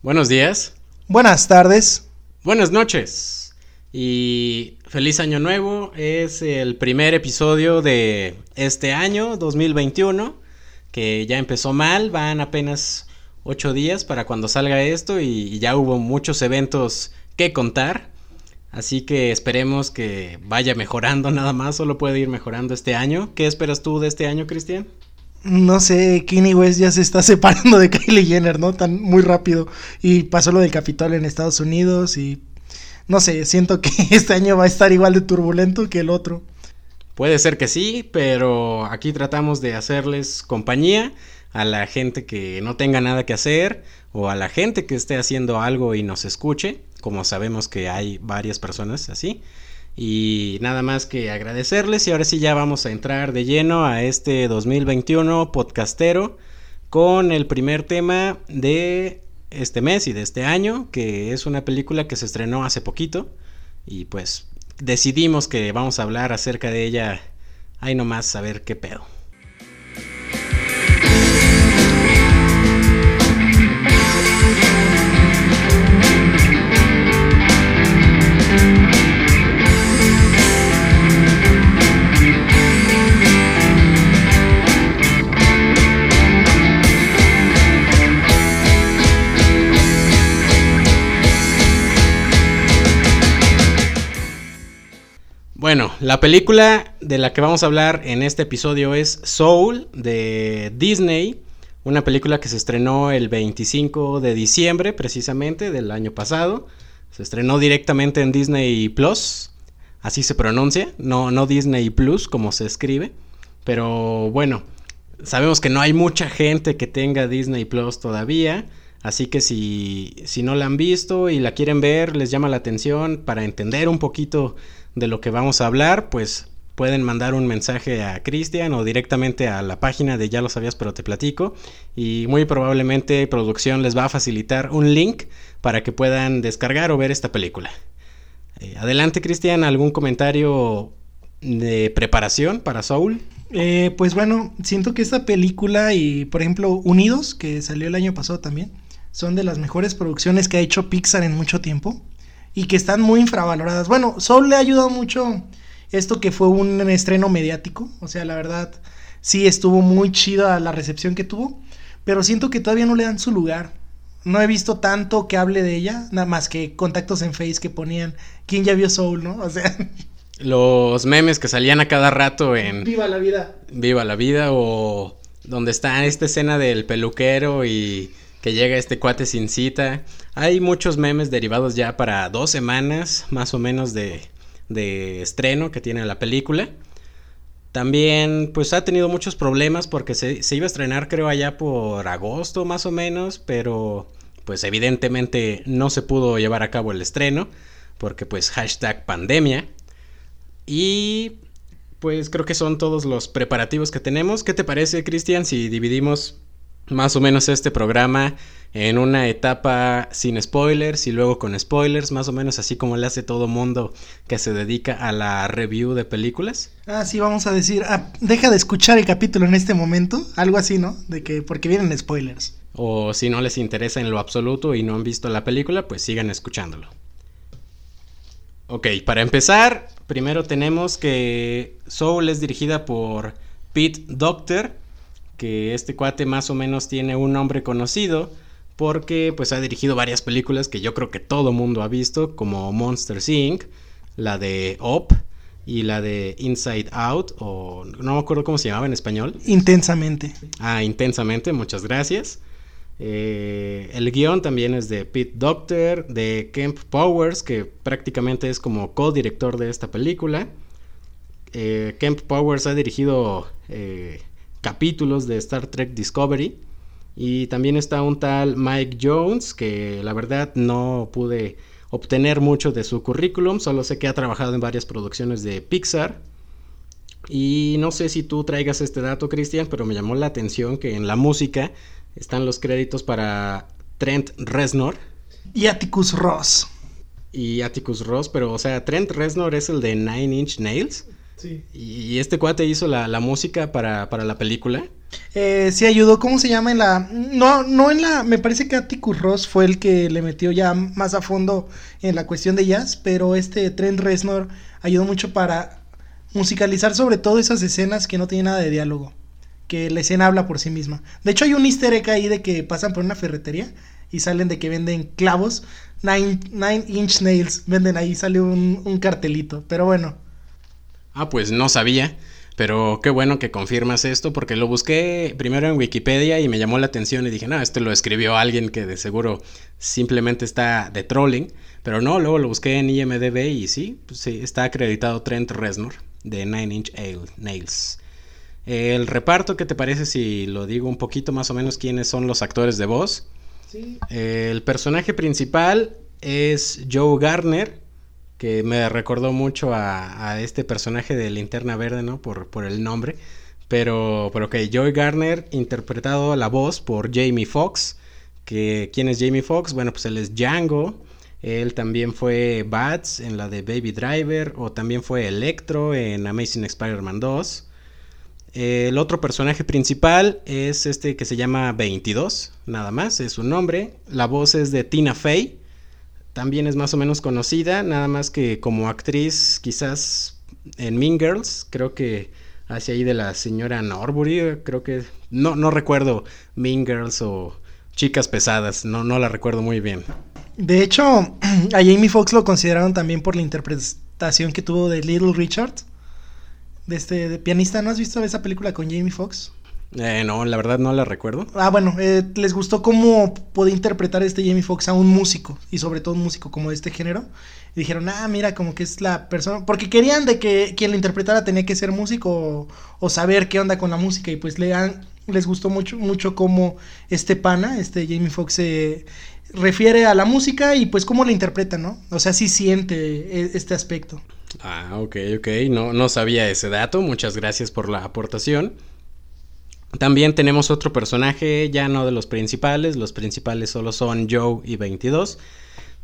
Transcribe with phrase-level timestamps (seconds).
[0.00, 0.74] Buenos días.
[1.08, 2.08] Buenas tardes.
[2.44, 3.56] Buenas noches.
[3.92, 5.90] Y feliz año nuevo.
[5.96, 10.36] Es el primer episodio de este año 2021,
[10.92, 12.12] que ya empezó mal.
[12.12, 13.08] Van apenas
[13.42, 18.10] ocho días para cuando salga esto y ya hubo muchos eventos que contar.
[18.70, 23.34] Así que esperemos que vaya mejorando nada más, solo puede ir mejorando este año.
[23.34, 24.86] ¿Qué esperas tú de este año, Cristian?
[25.44, 28.74] No sé, Kanye West ya se está separando de Kylie Jenner, ¿no?
[28.74, 29.68] Tan muy rápido.
[30.02, 32.42] Y pasó lo del Capitol en Estados Unidos y
[33.06, 36.42] no sé, siento que este año va a estar igual de turbulento que el otro.
[37.14, 41.12] Puede ser que sí, pero aquí tratamos de hacerles compañía
[41.52, 45.16] a la gente que no tenga nada que hacer o a la gente que esté
[45.16, 49.42] haciendo algo y nos escuche, como sabemos que hay varias personas así.
[50.00, 54.04] Y nada más que agradecerles y ahora sí ya vamos a entrar de lleno a
[54.04, 56.38] este 2021 podcastero
[56.88, 62.06] con el primer tema de este mes y de este año, que es una película
[62.06, 63.28] que se estrenó hace poquito
[63.86, 64.46] y pues
[64.80, 67.20] decidimos que vamos a hablar acerca de ella
[67.80, 69.17] ahí nomás a ver qué pedo.
[95.68, 100.72] Bueno, la película de la que vamos a hablar en este episodio es Soul de
[100.74, 101.42] Disney,
[101.84, 106.68] una película que se estrenó el 25 de diciembre precisamente del año pasado.
[107.10, 109.50] Se estrenó directamente en Disney Plus,
[110.00, 113.12] así se pronuncia, no, no Disney Plus como se escribe,
[113.64, 114.62] pero bueno,
[115.22, 118.64] sabemos que no hay mucha gente que tenga Disney Plus todavía.
[119.00, 122.56] Así que si, si no la han visto y la quieren ver, les llama la
[122.56, 124.56] atención para entender un poquito
[124.94, 126.48] de lo que vamos a hablar, pues
[126.78, 130.76] pueden mandar un mensaje a Cristian o directamente a la página de Ya lo sabías
[130.76, 131.56] pero te platico
[131.96, 135.24] y muy probablemente producción les va a facilitar un link
[135.60, 137.68] para que puedan descargar o ver esta película.
[138.60, 140.92] Eh, adelante Cristian, ¿algún comentario
[141.40, 143.22] de preparación para Soul?
[143.50, 148.14] Eh, pues bueno, siento que esta película y por ejemplo Unidos, que salió el año
[148.14, 148.70] pasado también,
[149.10, 152.00] son de las mejores producciones que ha hecho Pixar en mucho tiempo
[152.58, 153.86] y que están muy infravaloradas.
[153.86, 155.44] Bueno, Soul le ha ayudado mucho
[155.92, 158.74] esto que fue un estreno mediático, o sea, la verdad
[159.20, 161.62] sí estuvo muy chida la recepción que tuvo,
[162.02, 163.74] pero siento que todavía no le dan su lugar.
[164.24, 167.70] No he visto tanto que hable de ella, nada más que contactos en Face que
[167.70, 169.36] ponían quién ya vio Soul, ¿no?
[169.40, 169.76] O sea,
[170.40, 173.54] los memes que salían a cada rato en Viva la vida.
[173.70, 178.10] Viva la vida o donde está esta escena del peluquero y
[178.52, 180.02] llega este cuate sin cita.
[180.34, 184.22] Hay muchos memes derivados ya para dos semanas más o menos de,
[184.68, 186.68] de estreno que tiene la película.
[187.72, 192.08] También pues ha tenido muchos problemas porque se, se, iba a estrenar creo allá por
[192.08, 194.08] agosto más o menos, pero
[194.44, 197.48] pues evidentemente no se pudo llevar a cabo el estreno
[197.98, 199.66] porque pues hashtag pandemia.
[200.66, 201.38] Y
[201.98, 204.44] pues creo que son todos los preparativos que tenemos.
[204.44, 206.38] ¿Qué te parece Cristian si dividimos
[206.90, 208.36] más o menos este programa
[208.74, 213.06] en una etapa sin spoilers y luego con spoilers, más o menos así como le
[213.06, 213.92] hace todo mundo
[214.26, 216.70] que se dedica a la review de películas.
[216.86, 220.58] Ah, sí, vamos a decir, ah, deja de escuchar el capítulo en este momento, algo
[220.58, 220.96] así, ¿no?
[221.08, 222.58] De que porque vienen spoilers.
[222.74, 226.02] O si no les interesa en lo absoluto y no han visto la película, pues
[226.02, 226.88] sigan escuchándolo.
[228.68, 233.34] Ok, para empezar, primero tenemos que Soul es dirigida por
[233.72, 234.72] Pete Doctor
[235.38, 238.30] que este cuate más o menos tiene un nombre conocido
[238.76, 242.70] porque pues ha dirigido varias películas que yo creo que todo mundo ha visto como
[242.72, 243.64] Monster Inc.,
[244.16, 245.16] la de Up
[245.64, 249.36] y la de Inside Out o no me acuerdo cómo se llamaba en español.
[249.46, 250.34] Intensamente.
[250.58, 252.40] Ah, intensamente, muchas gracias.
[253.00, 258.92] Eh, el guion también es de Pete Doctor, de Kemp Powers, que prácticamente es como
[258.92, 260.48] co-director de esta película.
[261.52, 264.22] Eh, Kemp Powers ha dirigido eh,
[264.60, 266.58] capítulos de Star Trek Discovery.
[267.16, 271.56] Y también está un tal Mike Jones, que la verdad no pude
[271.90, 276.20] obtener mucho de su currículum, solo sé que ha trabajado en varias producciones de Pixar.
[277.28, 280.94] Y no sé si tú traigas este dato, Cristian, pero me llamó la atención que
[280.94, 281.72] en la música
[282.14, 283.68] están los créditos para
[283.98, 284.96] Trent Reznor.
[285.54, 286.68] Y Atticus Ross.
[287.32, 291.06] Y Atticus Ross, pero o sea, Trent Reznor es el de Nine Inch Nails.
[291.72, 294.84] Y este cuate hizo la, música para, la película.
[295.34, 296.70] Eh, sí ayudó, ¿cómo se llama?
[296.70, 297.08] En la.
[297.10, 298.22] No, no en la.
[298.24, 301.68] Me parece que Atticus Ross fue el que le metió ya más a fondo
[302.02, 304.48] en la cuestión de jazz, pero este Trent Reznor
[304.82, 305.82] ayudó mucho para
[306.34, 309.12] musicalizar sobre todo esas escenas que no tienen nada de diálogo.
[309.66, 311.02] Que la escena habla por sí misma.
[311.24, 313.72] De hecho, hay un easter egg ahí de que pasan por una ferretería
[314.10, 315.62] y salen de que venden clavos.
[316.02, 316.40] Nine,
[316.88, 317.64] inch nails.
[317.66, 319.64] Venden ahí, sale un, un cartelito.
[319.68, 320.27] Pero bueno.
[321.18, 322.16] Ah, pues no sabía.
[322.54, 326.78] Pero qué bueno que confirmas esto porque lo busqué primero en Wikipedia y me llamó
[326.78, 329.42] la atención y dije, no, esto lo escribió alguien que de seguro
[329.78, 331.52] simplemente está de trolling.
[331.82, 335.94] Pero no, luego lo busqué en IMDB y sí, pues sí, está acreditado Trent Reznor
[336.22, 336.92] de Nine Inch
[337.36, 337.98] Nails.
[338.64, 342.28] El reparto, ¿qué te parece si lo digo un poquito más o menos quiénes son
[342.28, 343.26] los actores de voz?
[343.68, 343.98] Sí.
[344.08, 347.80] El personaje principal es Joe Garner,
[348.38, 352.22] que me recordó mucho a, este personaje de Linterna Verde, ¿no?
[352.22, 353.16] Por, el nombre.
[353.66, 357.98] Pero, pero que Joey Garner, interpretado la voz por Jamie Foxx.
[358.44, 359.74] Que, ¿Quién es Jamie Foxx?
[359.74, 360.94] Bueno, pues él es Django.
[361.42, 364.54] Él también fue Bats en la de Baby Driver.
[364.56, 367.68] O también fue Electro en Amazing Spider-Man 2.
[368.54, 373.94] El otro personaje principal es este que se llama 22, nada más, es su nombre.
[374.08, 375.58] La voz es de Tina Fey
[376.38, 380.38] también es más o menos conocida, nada más que como actriz quizás
[380.76, 382.30] en Mean Girls, creo que
[382.68, 385.02] hacia ahí de la señora Norbury, creo que
[385.32, 386.22] no, no recuerdo
[386.54, 387.60] Mean Girls o
[387.96, 390.04] Chicas Pesadas, no, no la recuerdo muy bien.
[390.56, 391.02] De hecho,
[391.74, 395.74] a Jamie Foxx lo consideraron también por la interpretación que tuvo de Little Richard,
[396.86, 397.82] de este de pianista.
[397.82, 399.50] ¿No has visto esa película con Jamie Foxx?
[399.96, 401.46] Eh, no, la verdad no la recuerdo.
[401.54, 405.78] Ah, bueno, eh, les gustó cómo podía interpretar este Jamie Foxx a un músico, y
[405.78, 407.24] sobre todo un músico como de este género.
[407.74, 409.64] Y dijeron, ah, mira, como que es la persona.
[409.64, 412.68] Porque querían de que quien lo interpretara tenía que ser músico
[413.00, 414.30] o, saber qué onda con la música.
[414.30, 414.74] Y pues le
[415.26, 416.76] les gustó mucho, mucho cómo
[417.10, 419.06] este pana, este Jamie Foxx, se
[419.52, 421.98] refiere a la música y pues cómo la interpreta, ¿no?
[422.10, 424.20] O sea, sí siente e, este aspecto.
[424.60, 425.48] Ah, ok, ok.
[425.70, 427.00] No, no sabía ese dato.
[427.00, 428.74] Muchas gracias por la aportación.
[429.96, 434.76] También tenemos otro personaje, ya no de los principales, los principales solo son Joe y
[434.76, 435.38] 22.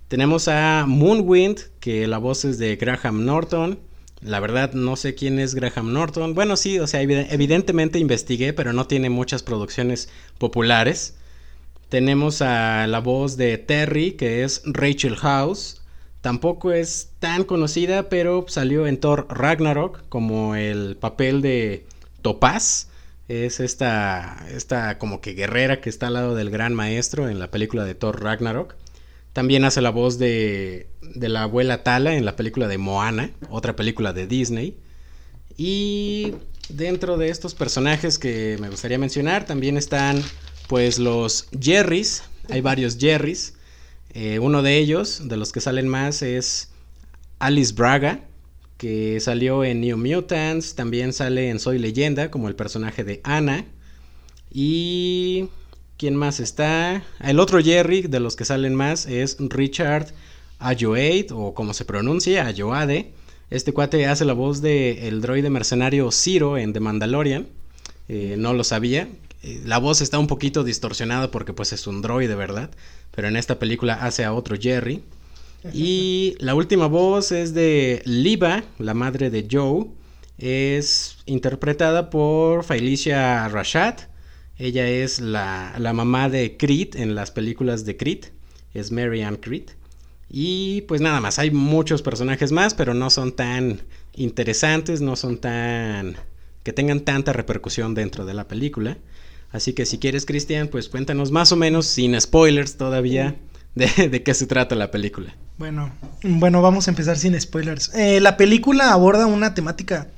[0.09, 3.79] Tenemos a Moonwind, que la voz es de Graham Norton.
[4.23, 6.35] La verdad no sé quién es Graham Norton.
[6.35, 10.09] Bueno, sí, o sea, evidentemente investigué, pero no tiene muchas producciones
[10.39, 11.17] populares.
[11.91, 15.83] Tenemos a la voz de Terry, que es Rachel House.
[16.23, 21.87] Tampoco es tan conocida, pero salió en Thor Ragnarok como el papel de
[22.23, 22.89] Topaz.
[23.29, 27.51] Es esta, esta como que guerrera que está al lado del gran maestro en la
[27.51, 28.77] película de Thor Ragnarok.
[29.33, 33.75] También hace la voz de, de la abuela Tala en la película de Moana, otra
[33.77, 34.77] película de Disney.
[35.57, 36.35] Y
[36.69, 40.23] dentro de estos personajes que me gustaría mencionar también están
[40.69, 42.25] pues los Jerrys.
[42.51, 43.55] Hay varios Jerrys.
[44.11, 46.71] Eh, uno de ellos, de los que salen más, es
[47.39, 48.21] Alice Braga,
[48.85, 53.65] que salió en New Mutants, también sale en Soy Leyenda como el personaje de Anna.
[54.53, 55.49] Y
[55.97, 57.03] ¿quién más está?
[57.19, 60.13] El otro Jerry de los que salen más es Richard
[60.59, 63.15] Ayoade o como se pronuncia, Ayoade.
[63.49, 67.47] Este cuate hace la voz de el droide mercenario Zero en The Mandalorian.
[68.09, 69.09] Eh, no lo sabía.
[69.43, 72.69] Eh, la voz está un poquito distorsionada porque pues es un droide, ¿verdad?
[73.13, 75.03] Pero en esta película hace a otro Jerry.
[75.73, 79.87] Y la última voz es de Liva, la madre de Joe.
[80.37, 83.95] Es interpretada por Felicia Rashad.
[84.59, 88.27] Ella es la, mamá de Creed en las películas de Creed.
[88.75, 89.71] Es Mary Ann Creed.
[90.29, 93.83] Y pues nada más, hay muchos personajes más, pero no son tan
[94.15, 96.17] interesantes, no son tan...
[96.63, 98.99] que tengan tanta repercusión dentro de la película.
[99.51, 103.37] Así que si quieres, Cristian, pues cuéntanos más o menos, sin spoilers todavía,
[103.75, 105.35] de qué se trata la película.
[105.59, 107.93] Bueno, bueno, vamos a empezar sin spoilers.
[107.95, 110.09] Eh, la película aborda una temática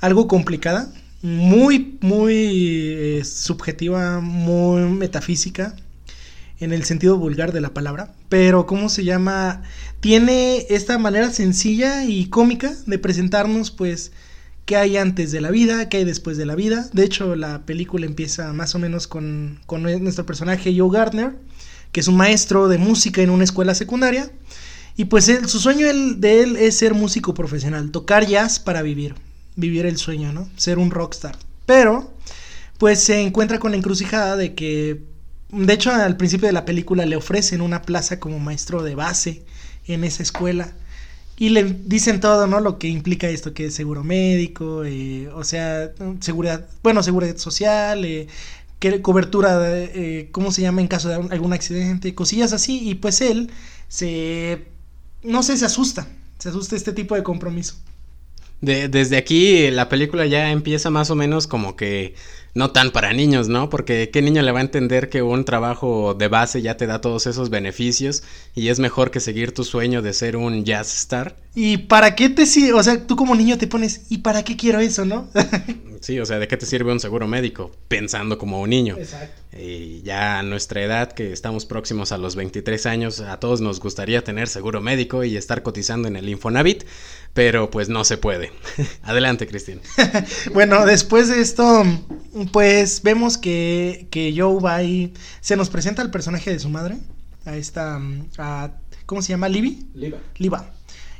[0.00, 5.74] algo complicada, muy, muy eh, subjetiva, muy metafísica,
[6.60, 9.62] en el sentido vulgar de la palabra, pero ¿cómo se llama?
[10.00, 14.12] Tiene esta manera sencilla y cómica de presentarnos, pues,
[14.64, 16.88] qué hay antes de la vida, qué hay después de la vida.
[16.92, 21.36] De hecho, la película empieza más o menos con, con nuestro personaje Joe Gardner,
[21.92, 24.30] que es un maestro de música en una escuela secundaria
[24.98, 29.14] y pues él, su sueño de él es ser músico profesional, tocar jazz para vivir,
[29.54, 30.50] vivir el sueño, ¿no?
[30.56, 31.38] Ser un rockstar.
[31.66, 32.12] Pero,
[32.78, 35.04] pues se encuentra con la encrucijada de que,
[35.50, 39.44] de hecho al principio de la película le ofrecen una plaza como maestro de base
[39.86, 40.72] en esa escuela.
[41.36, 42.58] y le dicen todo, ¿no?
[42.58, 48.04] Lo que implica esto, que es seguro médico, eh, o sea, seguridad, bueno, seguridad social,
[48.04, 48.26] eh,
[48.78, 52.14] que cobertura, de, eh, ¿cómo se llama en caso de algún accidente?
[52.14, 53.50] Cosillas así, y pues él
[53.88, 54.66] se,
[55.22, 56.08] no sé, se asusta,
[56.38, 57.74] se asusta este tipo de compromiso.
[58.60, 62.14] De, desde aquí la película ya empieza más o menos como que
[62.54, 63.70] no tan para niños, ¿no?
[63.70, 67.00] Porque qué niño le va a entender que un trabajo de base ya te da
[67.00, 68.22] todos esos beneficios
[68.54, 71.36] y es mejor que seguir tu sueño de ser un jazz star.
[71.54, 72.74] ¿Y para qué te sirve?
[72.74, 75.28] O sea, tú como niño te pones, ¿y para qué quiero eso, no?
[76.00, 77.72] sí, o sea, ¿de qué te sirve un seguro médico?
[77.88, 78.96] Pensando como un niño.
[78.98, 79.42] Exacto.
[79.58, 83.80] Y ya a nuestra edad, que estamos próximos a los 23 años, a todos nos
[83.80, 86.84] gustaría tener seguro médico y estar cotizando en el Infonavit,
[87.34, 88.52] pero pues no se puede.
[89.02, 89.80] Adelante, Cristian.
[90.52, 91.84] bueno, después de esto,
[92.46, 96.98] pues vemos que, que Joe va y se nos presenta el personaje de su madre,
[97.44, 98.00] a esta,
[98.38, 98.70] a,
[99.06, 99.48] ¿cómo se llama?
[99.48, 99.86] ¿Libby?
[99.94, 100.18] Liva.
[100.36, 100.70] Liva.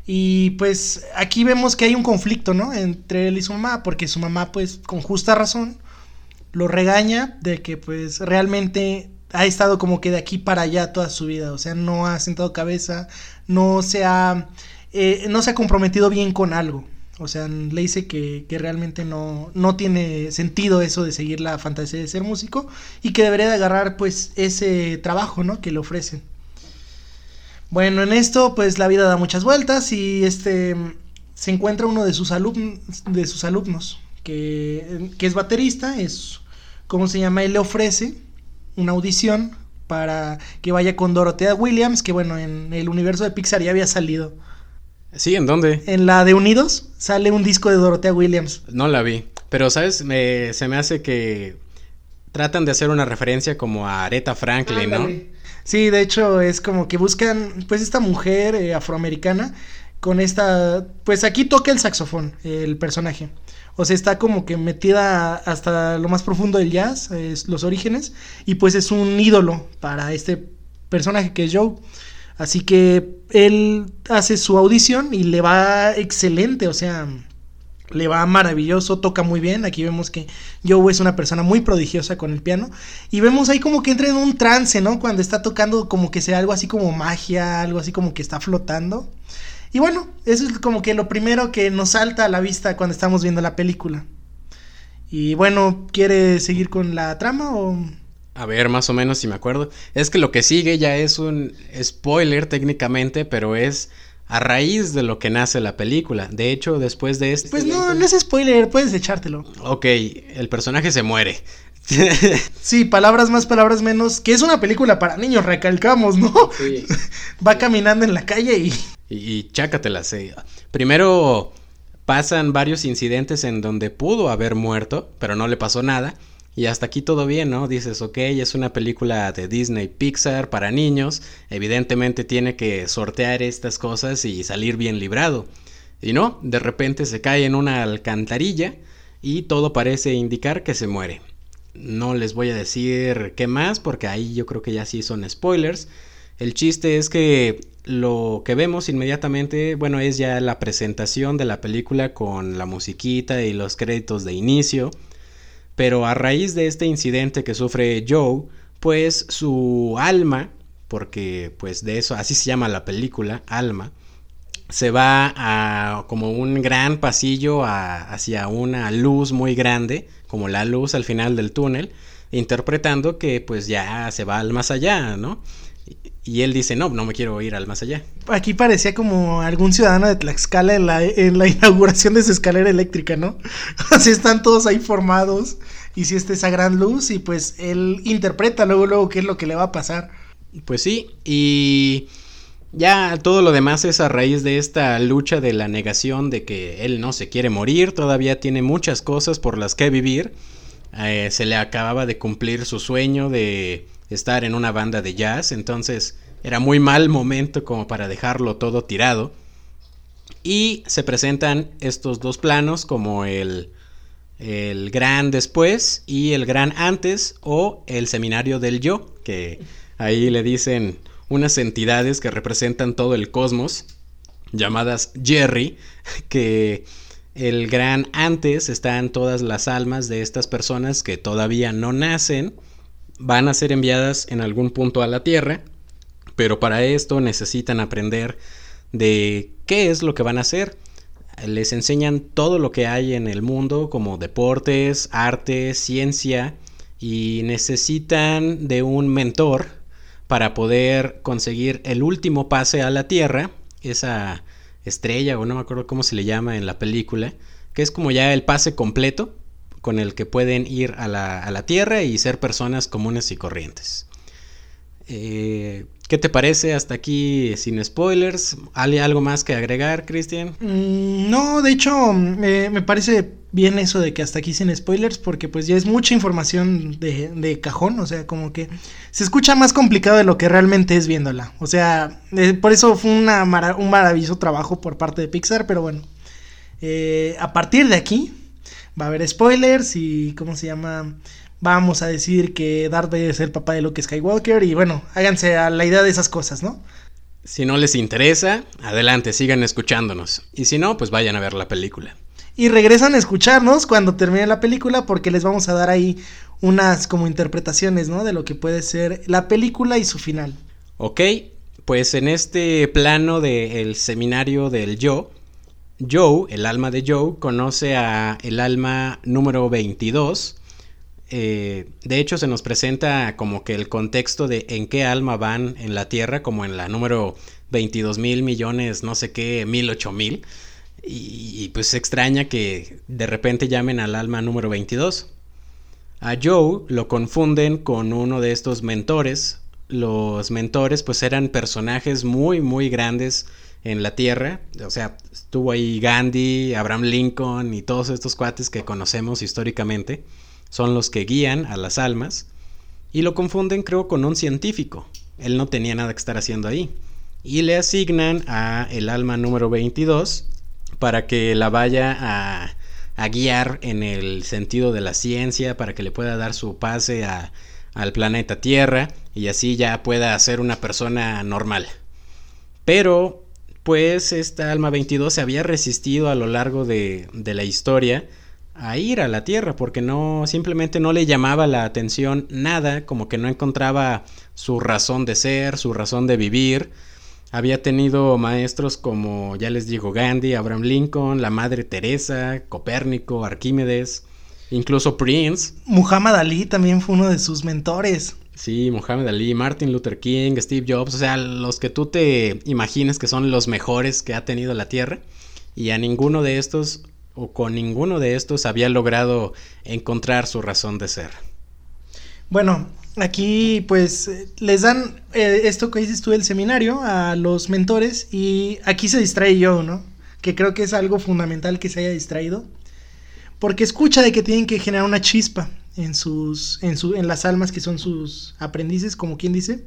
[0.06, 2.72] Y pues aquí vemos que hay un conflicto, ¿no?
[2.72, 5.76] Entre él y su mamá, porque su mamá, pues, con justa razón,
[6.52, 11.10] lo regaña de que, pues, realmente ha estado como que de aquí para allá toda
[11.10, 13.08] su vida, o sea, no ha sentado cabeza,
[13.46, 14.48] no se ha,
[14.92, 16.84] eh, no se ha comprometido bien con algo.
[17.18, 21.58] O sea, le dice que, que, realmente no, no tiene sentido eso de seguir la
[21.58, 22.68] fantasía de ser músico
[23.02, 25.60] y que debería de agarrar pues ese trabajo, ¿no?
[25.60, 26.22] Que le ofrecen.
[27.70, 30.76] Bueno, en esto pues la vida da muchas vueltas y este
[31.34, 36.40] se encuentra uno de sus, alumnos, de sus alumnos que, que, es baterista, es,
[36.86, 37.44] ¿cómo se llama?
[37.44, 38.14] Él le ofrece
[38.76, 39.52] una audición
[39.86, 43.86] para que vaya con Dorothea Williams, que bueno, en el universo de Pixar ya había
[43.86, 44.34] salido.
[45.12, 45.82] Sí, ¿en dónde?
[45.86, 48.62] En la de Unidos sale un disco de Dorothea Williams.
[48.68, 51.56] No la vi, pero sabes, me, se me hace que
[52.32, 55.08] tratan de hacer una referencia como a Aretha Franklin, ¿no?
[55.64, 59.54] Sí, de hecho es como que buscan pues esta mujer eh, afroamericana
[60.00, 63.30] con esta, pues aquí toca el saxofón, el personaje.
[63.76, 67.10] O sea, está como que metida hasta lo más profundo del jazz,
[67.46, 68.12] los orígenes,
[68.44, 70.48] y pues es un ídolo para este
[70.88, 71.74] personaje que es Joe.
[72.38, 77.08] Así que él hace su audición y le va excelente, o sea,
[77.90, 79.64] le va maravilloso, toca muy bien.
[79.64, 80.26] Aquí vemos que
[80.66, 82.70] Joe es una persona muy prodigiosa con el piano.
[83.10, 85.00] Y vemos ahí como que entra en un trance, ¿no?
[85.00, 88.40] Cuando está tocando como que sea algo así como magia, algo así como que está
[88.40, 89.10] flotando.
[89.72, 92.92] Y bueno, eso es como que lo primero que nos salta a la vista cuando
[92.92, 94.04] estamos viendo la película.
[95.10, 97.78] Y bueno, ¿quiere seguir con la trama o...?
[98.38, 99.68] A ver, más o menos si me acuerdo.
[99.94, 103.90] Es que lo que sigue ya es un spoiler técnicamente, pero es
[104.28, 106.28] a raíz de lo que nace la película.
[106.30, 107.48] De hecho, después de este...
[107.48, 109.44] Pues no, no es spoiler, puedes echártelo.
[109.62, 111.40] Ok, el personaje se muere.
[112.62, 116.32] sí, palabras más, palabras menos, que es una película para niños, recalcamos, ¿no?
[116.56, 116.86] Sí.
[117.44, 118.72] Va caminando en la calle y...
[119.08, 120.14] Y, y chácatelas.
[120.70, 121.52] Primero
[122.04, 126.14] pasan varios incidentes en donde pudo haber muerto, pero no le pasó nada.
[126.58, 127.68] Y hasta aquí todo bien, ¿no?
[127.68, 133.78] Dices, ok, es una película de Disney Pixar para niños, evidentemente tiene que sortear estas
[133.78, 135.46] cosas y salir bien librado.
[136.02, 138.74] Y no, de repente se cae en una alcantarilla
[139.22, 141.20] y todo parece indicar que se muere.
[141.74, 145.30] No les voy a decir qué más porque ahí yo creo que ya sí son
[145.30, 145.86] spoilers.
[146.40, 151.60] El chiste es que lo que vemos inmediatamente, bueno, es ya la presentación de la
[151.60, 154.90] película con la musiquita y los créditos de inicio
[155.78, 158.42] pero a raíz de este incidente que sufre Joe,
[158.80, 160.50] pues su alma,
[160.88, 163.92] porque pues de eso, así se llama la película, alma,
[164.68, 170.96] se va a como un gran pasillo hacia una luz muy grande, como la luz
[170.96, 171.92] al final del túnel,
[172.32, 175.40] interpretando que pues ya se va al más allá, ¿no?
[176.24, 178.02] Y él dice, no, no me quiero ir al más allá.
[178.26, 182.68] Aquí parecía como algún ciudadano de Tlaxcala en la, en la inauguración de su escalera
[182.68, 183.38] eléctrica, ¿no?
[183.90, 185.56] Así están todos ahí formados
[185.94, 189.36] y si está esa gran luz y pues él interpreta luego, luego qué es lo
[189.36, 190.10] que le va a pasar.
[190.64, 192.08] Pues sí, y
[192.72, 196.84] ya todo lo demás es a raíz de esta lucha de la negación de que
[196.84, 200.32] él no se quiere morir, todavía tiene muchas cosas por las que vivir.
[200.96, 205.52] Eh, se le acababa de cumplir su sueño de estar en una banda de jazz,
[205.52, 209.32] entonces era muy mal momento como para dejarlo todo tirado.
[210.42, 213.70] Y se presentan estos dos planos como el,
[214.38, 219.60] el gran después y el gran antes o el seminario del yo, que
[219.98, 220.98] ahí le dicen
[221.28, 223.86] unas entidades que representan todo el cosmos,
[224.52, 225.76] llamadas Jerry,
[226.28, 226.84] que
[227.34, 232.54] el gran antes están todas las almas de estas personas que todavía no nacen
[233.18, 235.62] van a ser enviadas en algún punto a la Tierra,
[236.36, 238.38] pero para esto necesitan aprender
[238.92, 240.76] de qué es lo que van a hacer.
[241.46, 246.54] Les enseñan todo lo que hay en el mundo como deportes, arte, ciencia
[246.98, 249.66] y necesitan de un mentor
[250.26, 253.50] para poder conseguir el último pase a la Tierra,
[253.82, 254.44] esa
[254.84, 257.34] estrella o no me acuerdo cómo se le llama en la película,
[257.72, 259.37] que es como ya el pase completo
[259.80, 263.36] con el que pueden ir a la, a la Tierra y ser personas comunes y
[263.36, 264.06] corrientes.
[265.06, 268.56] Eh, ¿Qué te parece hasta aquí sin spoilers?
[268.74, 270.56] ¿Hay algo más que agregar, Cristian?
[270.60, 275.48] Mm, no, de hecho, me parece bien eso de que hasta aquí sin spoilers, porque
[275.48, 278.68] pues ya es mucha información de, de, cajón, o sea, como que
[279.10, 281.52] se escucha más complicado de lo que realmente es viéndola.
[281.58, 283.44] O sea, eh, por eso fue una
[283.76, 286.02] un maravilloso trabajo por parte de Pixar, pero bueno,
[286.80, 288.32] eh, a partir de aquí
[289.00, 291.14] va a haber spoilers y, ¿cómo se llama?
[291.60, 295.56] vamos a decir que Darth Vader es el papá de Luke Skywalker y bueno, háganse
[295.56, 296.80] a la idea de esas cosas, ¿no?
[297.44, 300.42] Si no les interesa, adelante, sigan escuchándonos.
[300.52, 302.14] Y si no, pues vayan a ver la película.
[302.56, 306.18] Y regresan a escucharnos cuando termine la película porque les vamos a dar ahí
[306.60, 308.24] unas como interpretaciones, ¿no?
[308.24, 310.54] De lo que puede ser la película y su final.
[310.98, 311.20] Ok,
[311.84, 315.30] pues en este plano del seminario del yo,
[315.98, 320.58] Joe, el alma de Joe, conoce a el alma número 22,
[321.30, 325.74] eh, de hecho, se nos presenta como que el contexto de en qué alma van
[325.78, 327.36] en la Tierra, como en la número
[327.70, 330.42] 22 mil millones, no sé qué, mil, ocho mil.
[331.02, 335.28] Y, pues se extraña que de repente llamen al alma número 22.
[336.20, 339.60] A Joe lo confunden con uno de estos mentores.
[339.88, 343.46] Los mentores pues eran personajes muy muy grandes
[343.84, 344.60] en la Tierra.
[344.84, 350.24] O sea, estuvo ahí Gandhi, Abraham Lincoln y todos estos cuates que conocemos históricamente
[350.70, 352.46] son los que guían a las almas
[353.12, 355.08] y lo confunden creo con un científico.
[355.38, 356.90] Él no tenía nada que estar haciendo ahí.
[357.42, 360.46] Y le asignan a el alma número 22
[360.98, 362.76] para que la vaya a,
[363.16, 367.24] a guiar en el sentido de la ciencia, para que le pueda dar su pase
[367.24, 367.52] a,
[367.94, 371.86] al planeta Tierra y así ya pueda ser una persona normal.
[372.84, 373.44] Pero,
[373.82, 378.26] pues, esta alma 22 se había resistido a lo largo de, de la historia
[378.78, 383.28] a ir a la Tierra porque no simplemente no le llamaba la atención nada, como
[383.28, 384.24] que no encontraba
[384.54, 386.90] su razón de ser, su razón de vivir.
[387.50, 394.24] Había tenido maestros como ya les digo Gandhi, Abraham Lincoln, la Madre Teresa, Copérnico, Arquímedes,
[394.70, 395.74] incluso Prince.
[395.86, 398.36] Muhammad Ali también fue uno de sus mentores.
[398.58, 403.20] Sí, Muhammad Ali, Martin Luther King, Steve Jobs, o sea, los que tú te imagines
[403.20, 405.20] que son los mejores que ha tenido la Tierra.
[405.76, 407.04] Y a ninguno de estos
[407.36, 409.52] o con ninguno de estos había logrado
[409.84, 411.30] encontrar su razón de ser.
[412.50, 418.26] Bueno, aquí pues les dan eh, esto que dices tú del seminario a los mentores
[418.32, 420.02] y aquí se distrae yo, ¿no?
[420.40, 422.64] Que creo que es algo fundamental que se haya distraído.
[423.58, 427.44] Porque escucha de que tienen que generar una chispa en sus en, su, en las
[427.44, 429.84] almas que son sus aprendices, como quien dice.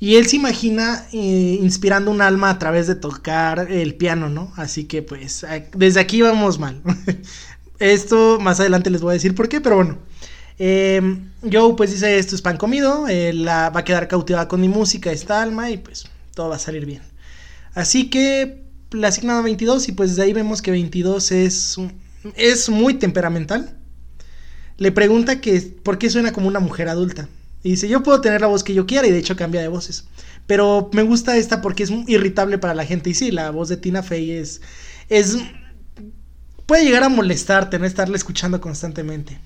[0.00, 4.52] Y él se imagina eh, inspirando un alma a través de tocar el piano, ¿no?
[4.56, 6.80] Así que pues desde aquí vamos mal.
[7.80, 9.98] Esto más adelante les voy a decir por qué, pero bueno.
[10.60, 11.00] Eh,
[11.50, 15.12] Joe pues dice esto es pan comido, la, va a quedar cautivada con mi música
[15.12, 17.02] esta alma y pues todo va a salir bien.
[17.74, 21.76] Así que le asignan a 22 y pues de ahí vemos que 22 es,
[22.36, 23.76] es muy temperamental.
[24.76, 27.28] Le pregunta que por qué suena como una mujer adulta.
[27.62, 29.68] Y dice, yo puedo tener la voz que yo quiera y de hecho cambia de
[29.68, 30.04] voces.
[30.46, 33.10] Pero me gusta esta porque es irritable para la gente.
[33.10, 34.60] Y sí, la voz de Tina Fey es...
[35.08, 35.38] es
[36.66, 39.40] puede llegar a molestarte, no estarle escuchando constantemente.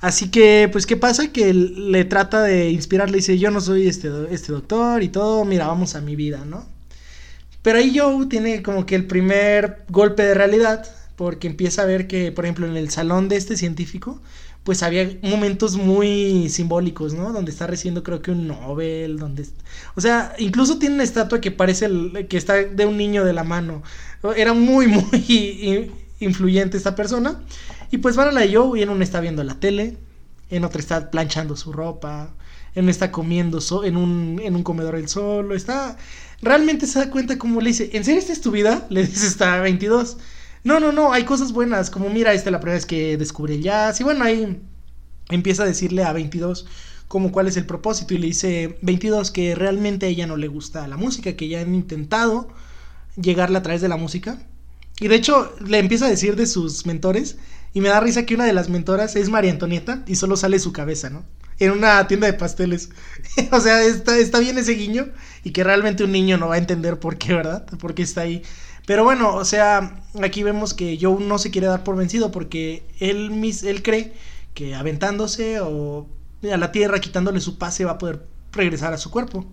[0.00, 1.28] Así que, pues, ¿qué pasa?
[1.28, 5.44] Que le trata de inspirarle y dice, yo no soy este, este doctor y todo,
[5.44, 6.66] mira, vamos a mi vida, ¿no?
[7.62, 10.86] Pero ahí Joe tiene como que el primer golpe de realidad,
[11.20, 14.22] porque empieza a ver que, por ejemplo, en el salón de este científico,
[14.64, 17.30] pues había momentos muy simbólicos, ¿no?
[17.34, 19.46] Donde está recibiendo creo que un Nobel, donde...
[19.96, 21.90] O sea, incluso tiene una estatua que parece
[22.26, 23.82] que está de un niño de la mano.
[24.34, 27.38] Era muy, muy influyente esta persona.
[27.90, 29.98] Y pues van a la yo y en una está viendo la tele,
[30.48, 32.30] en otra está planchando su ropa,
[32.74, 35.98] en una está comiendo en, un, en un comedor el solo, está...
[36.40, 38.86] Realmente se da cuenta como le dice, ¿en serio esta es tu vida?
[38.90, 40.16] Le dice, está 22.
[40.62, 43.54] No, no, no, hay cosas buenas, como mira, esta es la primera vez que descubre
[43.54, 44.60] el jazz, y bueno, ahí
[45.30, 46.66] empieza a decirle a 22
[47.08, 50.48] como cuál es el propósito, y le dice 22 que realmente a ella no le
[50.48, 52.48] gusta la música, que ya han intentado
[53.20, 54.38] llegarle a través de la música,
[55.00, 57.38] y de hecho le empieza a decir de sus mentores,
[57.72, 60.58] y me da risa que una de las mentoras es María Antonieta, y solo sale
[60.58, 61.24] su cabeza, ¿no?
[61.60, 62.90] en una tienda de pasteles.
[63.52, 65.08] o sea, está, está bien ese guiño
[65.44, 67.66] y que realmente un niño no va a entender por qué, ¿verdad?
[67.78, 68.42] Por qué está ahí.
[68.90, 72.82] Pero bueno, o sea, aquí vemos que Joe no se quiere dar por vencido porque
[72.98, 73.30] él,
[73.62, 74.14] él cree
[74.52, 76.08] que aventándose o
[76.52, 79.46] a la tierra, quitándole su pase, va a poder regresar a su cuerpo.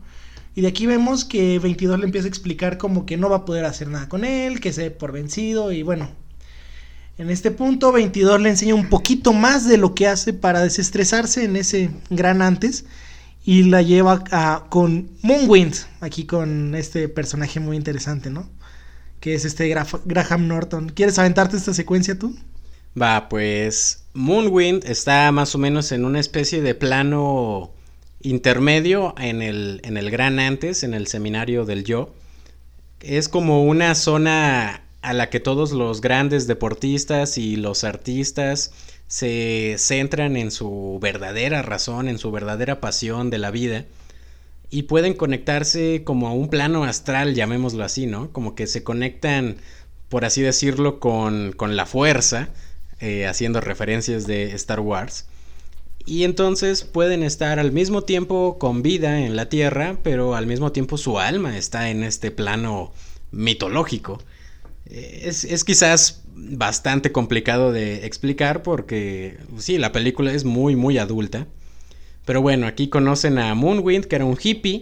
[0.55, 3.45] Y de aquí vemos que 22 le empieza a explicar como que no va a
[3.45, 6.09] poder hacer nada con él, que se dé por vencido y bueno.
[7.19, 11.43] En este punto 22 le enseña un poquito más de lo que hace para desestresarse
[11.43, 12.85] en ese gran antes
[13.45, 18.56] y la lleva a, con Moonwind, aquí con este personaje muy interesante, ¿no?
[19.31, 19.73] Es este
[20.05, 20.89] Graham Norton.
[20.89, 22.35] ¿Quieres aventarte esta secuencia tú?
[22.99, 27.71] Va, pues Moonwind está más o menos en una especie de plano
[28.21, 32.13] intermedio en el, en el gran antes, en el seminario del yo.
[32.99, 38.71] Es como una zona a la que todos los grandes deportistas y los artistas
[39.07, 43.85] se centran en su verdadera razón, en su verdadera pasión de la vida
[44.69, 48.31] y pueden conectarse como a un plano astral, llamémoslo así, ¿no?
[48.31, 49.57] Como que se conectan,
[50.09, 52.49] por así decirlo, con, con la fuerza,
[52.99, 55.27] eh, haciendo referencias de Star Wars.
[56.05, 60.71] Y entonces pueden estar al mismo tiempo con vida en la Tierra, pero al mismo
[60.71, 62.93] tiempo su alma está en este plano
[63.31, 64.19] mitológico.
[64.85, 71.47] Eh, es, quizás bastante complicado de explicar porque sí, la película es muy, muy adulta.
[72.27, 74.81] Pero bueno, aquí conocen a Moonwind, que era un hippie.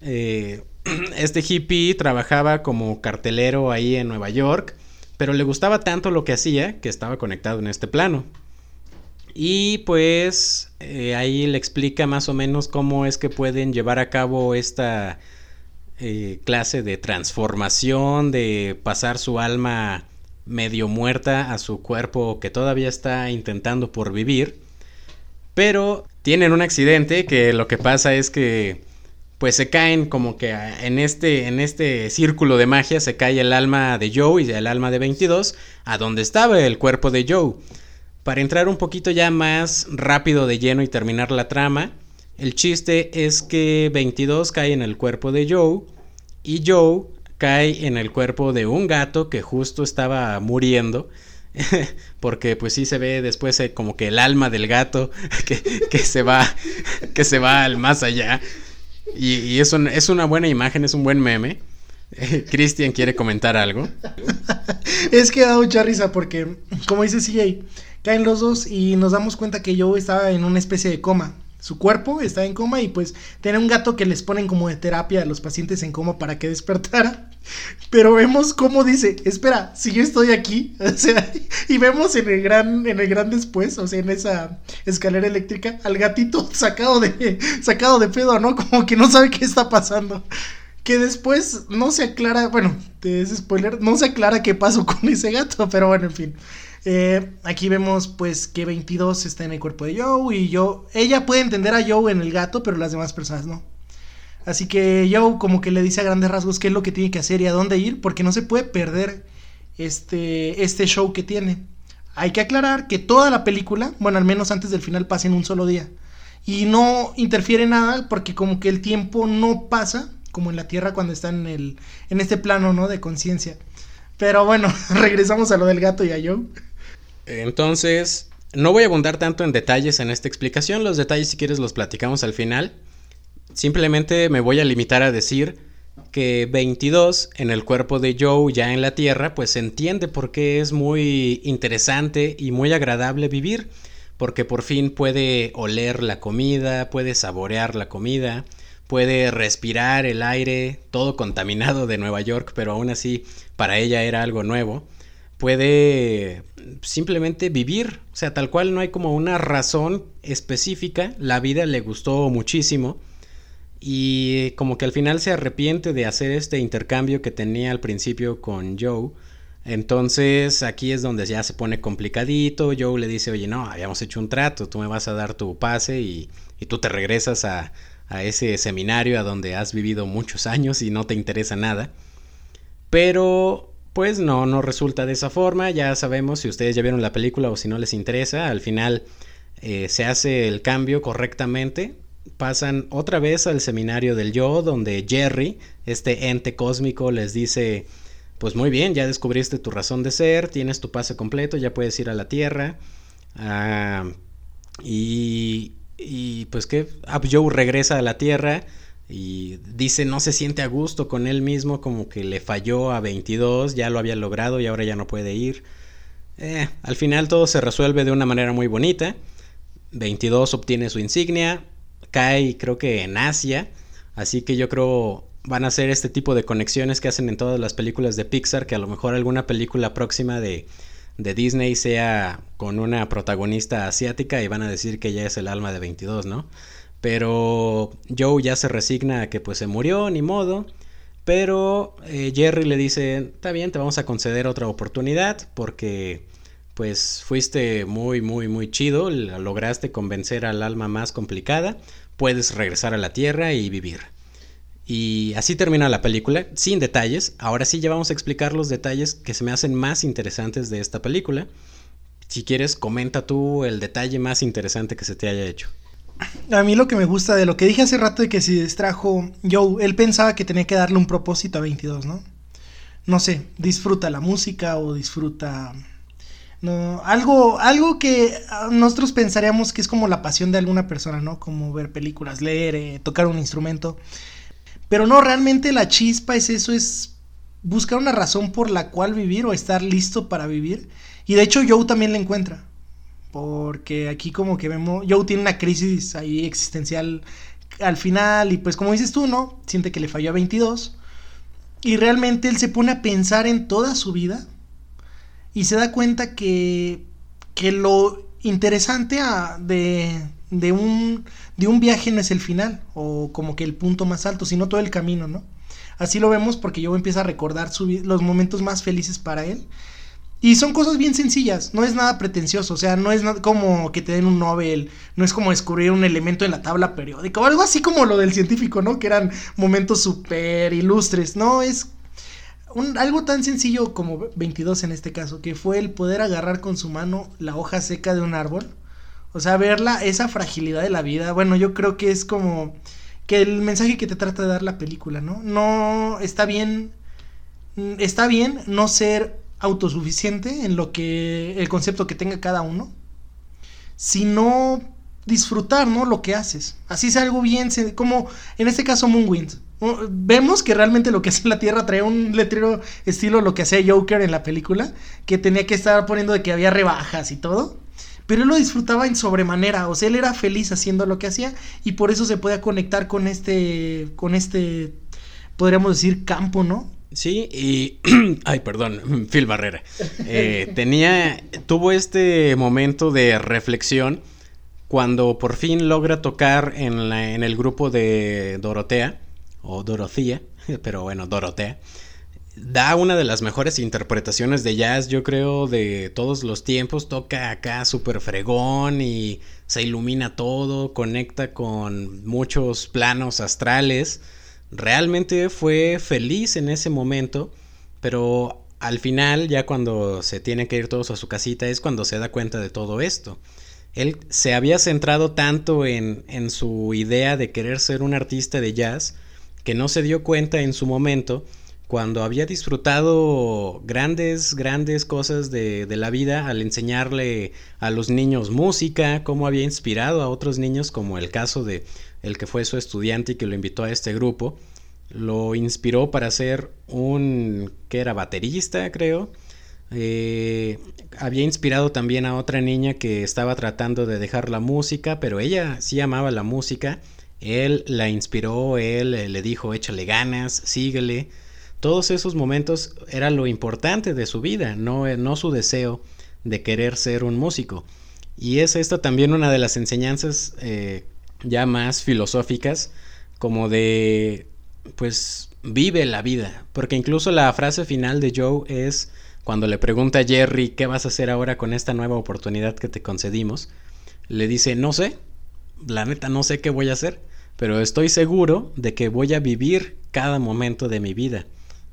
[0.00, 0.62] Eh,
[1.18, 4.74] este hippie trabajaba como cartelero ahí en Nueva York,
[5.18, 8.24] pero le gustaba tanto lo que hacía que estaba conectado en este plano.
[9.34, 14.08] Y pues eh, ahí le explica más o menos cómo es que pueden llevar a
[14.08, 15.18] cabo esta
[16.00, 20.04] eh, clase de transformación, de pasar su alma
[20.46, 24.58] medio muerta a su cuerpo que todavía está intentando por vivir.
[25.52, 28.80] Pero tienen un accidente que lo que pasa es que
[29.38, 33.52] pues se caen como que en este, en este círculo de magia se cae el
[33.52, 37.52] alma de Joe y el alma de 22 a donde estaba el cuerpo de Joe.
[38.24, 41.92] Para entrar un poquito ya más rápido de lleno y terminar la trama,
[42.38, 45.82] el chiste es que 22 cae en el cuerpo de Joe
[46.42, 47.02] y Joe
[47.38, 51.08] cae en el cuerpo de un gato que justo estaba muriendo.
[52.20, 55.10] porque pues sí se ve después eh, como que el alma del gato
[55.90, 56.46] que, se va
[57.14, 58.40] que se va al más allá.
[59.16, 61.60] Y, es, es una buena imagen es un buen meme.
[62.50, 63.88] Cristian quiere comentar algo.
[65.10, 67.64] Es que da mucha risa porque como dice CJ
[68.02, 71.34] caen los dos y nos damos cuenta que Joe estaba en una especie de coma.
[71.58, 74.76] Su cuerpo está en coma y pues tiene un gato que les ponen como de
[74.76, 77.30] terapia a los pacientes en coma para que despertara.
[77.90, 81.32] Pero vemos cómo dice, espera, si yo estoy aquí, o sea,
[81.68, 85.78] y vemos en el gran, en el gran después, o sea, en esa escalera eléctrica,
[85.84, 88.56] al gatito sacado de, sacado de pedo, ¿no?
[88.56, 90.24] Como que no sabe qué está pasando.
[90.82, 95.32] Que después no se aclara, bueno, es spoiler, no se aclara qué pasó con ese
[95.32, 96.34] gato, pero bueno, en fin.
[96.84, 101.26] Eh, aquí vemos pues que 22 está en el cuerpo de Joe y yo, ella
[101.26, 103.75] puede entender a Joe en el gato, pero las demás personas no.
[104.46, 107.10] Así que Joe como que le dice a grandes rasgos qué es lo que tiene
[107.10, 109.26] que hacer y a dónde ir, porque no se puede perder
[109.76, 111.58] este, este show que tiene.
[112.14, 115.34] Hay que aclarar que toda la película, bueno, al menos antes del final, pasa en
[115.34, 115.88] un solo día.
[116.46, 120.94] Y no interfiere nada porque como que el tiempo no pasa como en la Tierra
[120.94, 121.76] cuando está en, el,
[122.08, 122.86] en este plano, ¿no?
[122.86, 123.58] De conciencia.
[124.16, 126.44] Pero bueno, regresamos a lo del gato y a Joe.
[127.26, 131.58] Entonces, no voy a abundar tanto en detalles en esta explicación, los detalles si quieres
[131.58, 132.72] los platicamos al final.
[133.56, 135.56] Simplemente me voy a limitar a decir
[136.12, 140.30] que 22 en el cuerpo de Joe ya en la Tierra, pues se entiende por
[140.30, 143.70] qué es muy interesante y muy agradable vivir,
[144.18, 148.44] porque por fin puede oler la comida, puede saborear la comida,
[148.88, 153.24] puede respirar el aire todo contaminado de Nueva York, pero aún así
[153.56, 154.86] para ella era algo nuevo.
[155.38, 156.42] Puede
[156.82, 161.80] simplemente vivir, o sea, tal cual no hay como una razón específica, la vida le
[161.80, 163.00] gustó muchísimo
[163.88, 168.40] y como que al final se arrepiente de hacer este intercambio que tenía al principio
[168.40, 169.10] con Joe.
[169.64, 172.72] Entonces aquí es donde ya se pone complicadito.
[172.76, 175.56] Joe le dice, oye, no, habíamos hecho un trato, tú me vas a dar tu
[175.56, 176.28] pase y,
[176.66, 177.72] tú te regresas a,
[178.08, 181.92] a ese seminario a donde has vivido muchos años y no te interesa nada.
[182.90, 185.70] Pero pues no, no resulta de esa forma.
[185.70, 188.48] Ya sabemos si ustedes ya vieron la película o si no les interesa.
[188.48, 189.04] Al final
[189.62, 191.94] eh, se hace el cambio correctamente.
[192.36, 197.86] Pasan otra vez al seminario del yo, donde Jerry, este ente cósmico, les dice,
[198.38, 201.98] pues muy bien, ya descubriste tu razón de ser, tienes tu pase completo, ya puedes
[202.00, 202.78] ir a la Tierra.
[203.36, 204.04] Ah,
[204.82, 206.88] y y pues que
[207.30, 208.64] Joe regresa a la Tierra
[209.08, 213.00] y dice no se siente a gusto con él mismo, como que le falló a
[213.00, 215.62] 22, ya lo había logrado y ahora ya no puede ir.
[216.38, 219.16] Eh, al final todo se resuelve de una manera muy bonita.
[219.92, 221.64] 22 obtiene su insignia,
[222.16, 223.68] cae creo que en Asia,
[224.14, 227.60] así que yo creo van a ser este tipo de conexiones que hacen en todas
[227.60, 230.66] las películas de Pixar, que a lo mejor alguna película próxima de,
[231.18, 235.46] de Disney sea con una protagonista asiática y van a decir que ya es el
[235.46, 236.46] alma de 22, ¿no?
[237.02, 240.64] Pero Joe ya se resigna a que pues se murió, ni modo.
[241.26, 246.24] Pero eh, Jerry le dice, está bien, te vamos a conceder otra oportunidad porque
[246.76, 251.78] pues fuiste muy, muy, muy chido, lograste convencer al alma más complicada,
[252.18, 254.00] puedes regresar a la Tierra y vivir.
[254.84, 257.34] Y así termina la película, sin detalles.
[257.38, 260.80] Ahora sí ya vamos a explicar los detalles que se me hacen más interesantes de
[260.80, 261.46] esta película.
[262.28, 265.70] Si quieres, comenta tú el detalle más interesante que se te haya hecho.
[266.52, 268.52] A mí lo que me gusta de lo que dije hace rato de que se
[268.52, 272.22] distrajo Joe, él pensaba que tenía que darle un propósito a 22, ¿no?
[273.06, 275.72] No sé, disfruta la música o disfruta
[276.66, 278.34] no, algo, algo que
[278.72, 281.38] nosotros pensaríamos que es como la pasión de alguna persona, ¿no?
[281.38, 283.96] Como ver películas, leer, eh, tocar un instrumento.
[284.88, 287.14] Pero no, realmente la chispa es eso, es
[287.62, 290.88] buscar una razón por la cual vivir o estar listo para vivir.
[291.24, 292.64] Y de hecho Joe también la encuentra.
[293.30, 297.22] Porque aquí como que vemos, Joe tiene una crisis ahí existencial
[297.78, 299.60] al final y pues como dices tú, ¿no?
[299.66, 300.96] Siente que le falló a 22
[301.82, 304.48] y realmente él se pone a pensar en toda su vida
[305.56, 307.02] y se da cuenta que,
[307.54, 309.20] que lo interesante
[309.60, 311.24] de, de, un,
[311.56, 314.68] de un viaje no es el final o como que el punto más alto, sino
[314.68, 315.44] todo el camino, ¿no?
[315.96, 319.66] Así lo vemos porque Joe empieza a recordar los momentos más felices para él
[320.42, 324.02] y son cosas bien sencillas, no es nada pretencioso, o sea, no es como que
[324.02, 327.46] te den un Nobel, no es como descubrir un elemento en la tabla periódica, o
[327.46, 328.98] algo así como lo del científico, ¿no?
[328.98, 331.86] Que eran momentos súper ilustres, no, es
[332.96, 336.90] algo tan sencillo como 22 en este caso, que fue el poder agarrar con su
[336.90, 338.66] mano la hoja seca de un árbol,
[339.32, 342.74] o sea, verla, esa fragilidad de la vida, bueno, yo creo que es como
[343.26, 345.42] que el mensaje que te trata de dar la película, ¿no?
[345.42, 346.92] No está bien,
[347.98, 352.92] está bien no ser autosuficiente en lo que el concepto que tenga cada uno,
[353.96, 354.95] sino
[355.26, 356.04] disfrutar, ¿no?
[356.04, 356.76] Lo que haces.
[356.88, 359.54] Así es algo bien, como en este caso Moonwind.
[360.08, 363.84] Vemos que realmente lo que hace la Tierra trae un letrero estilo lo que hacía
[363.86, 364.94] Joker en la película,
[365.26, 367.78] que tenía que estar poniendo de que había rebajas y todo.
[368.26, 371.54] Pero él lo disfrutaba en sobremanera, o sea, él era feliz haciendo lo que hacía
[371.84, 374.94] y por eso se podía conectar con este, con este,
[375.56, 376.90] podríamos decir, campo, ¿no?
[377.12, 377.98] Sí, y.
[378.44, 379.82] Ay, perdón, Phil Barrera.
[380.26, 381.40] Eh, tenía.
[381.66, 384.20] Tuvo este momento de reflexión
[384.88, 389.20] cuando por fin logra tocar en, el grupo de Dorotea,
[389.62, 390.42] o Dorothea,
[390.82, 391.78] pero bueno, Dorotea.
[392.56, 397.08] Da una de las mejores interpretaciones de jazz, yo creo, de todos los tiempos.
[397.08, 404.22] Toca acá súper fregón y se ilumina todo, conecta con muchos planos astrales
[404.70, 407.50] realmente fue feliz en ese momento,
[408.00, 412.04] pero al final, ya cuando se tiene que ir todos a su casita, es cuando
[412.04, 413.38] se da cuenta de todo esto.
[413.96, 418.74] Él se había centrado tanto en, en su idea de querer ser un artista de
[418.74, 419.16] jazz
[419.64, 421.44] que no se dio cuenta en su momento
[421.88, 428.50] cuando había disfrutado grandes, grandes cosas de, de, la vida al enseñarle a los niños
[428.50, 431.84] música, cómo había inspirado a otros niños, como el caso de
[432.22, 434.58] el que fue su estudiante y que lo invitó a este grupo,
[435.10, 439.30] lo inspiró para ser un que era baterista, creo.
[439.90, 440.78] Eh,
[441.18, 445.80] había inspirado también a otra niña que estaba tratando de dejar la música, pero ella
[445.80, 447.00] sí amaba la música.
[447.40, 451.28] Él la inspiró, él le dijo, échale ganas, síguele.
[451.80, 456.00] Todos esos momentos era lo importante de su vida, no, no su deseo
[456.44, 457.84] de querer ser un músico.
[458.38, 461.04] Y es esta también una de las enseñanzas eh,
[461.42, 462.90] ya más filosóficas,
[463.38, 464.46] como de,
[464.96, 466.64] pues, vive la vida.
[466.72, 469.10] Porque incluso la frase final de Joe es
[469.46, 472.88] cuando le pregunta a Jerry qué vas a hacer ahora con esta nueva oportunidad que
[472.88, 473.68] te concedimos,
[474.26, 475.18] le dice, no sé,
[475.86, 477.20] la neta no sé qué voy a hacer,
[477.54, 481.46] pero estoy seguro de que voy a vivir cada momento de mi vida.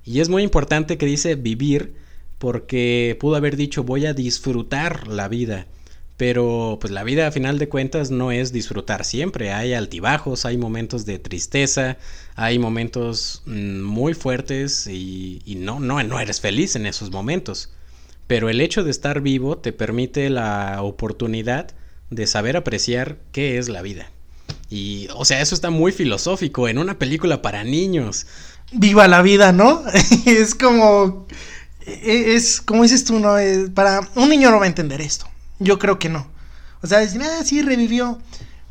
[0.04, 1.94] Y es muy importante que dice vivir
[2.39, 5.68] porque pudo haber dicho voy a disfrutar la vida
[6.17, 10.58] pero pues la vida a final de cuentas no es disfrutar siempre, hay altibajos, hay
[10.58, 11.97] momentos de tristeza,
[12.36, 17.73] hay momentos mm, muy fuertes y, no, no, no eres feliz en esos momentos.
[18.28, 21.71] Pero el hecho de estar vivo te permite la oportunidad
[22.10, 24.10] de saber apreciar qué es la vida.
[24.69, 28.28] Y, o sea, eso está muy filosófico en una película para niños.
[28.71, 29.84] Viva la vida, ¿no?
[30.26, 31.28] es como,
[31.86, 33.36] e, es, como dices tú, ¿no?
[33.73, 35.33] para un niño no va a entender esto.
[35.60, 36.28] Yo creo que no.
[36.82, 38.20] O sea, decir, ah, sí, revivió.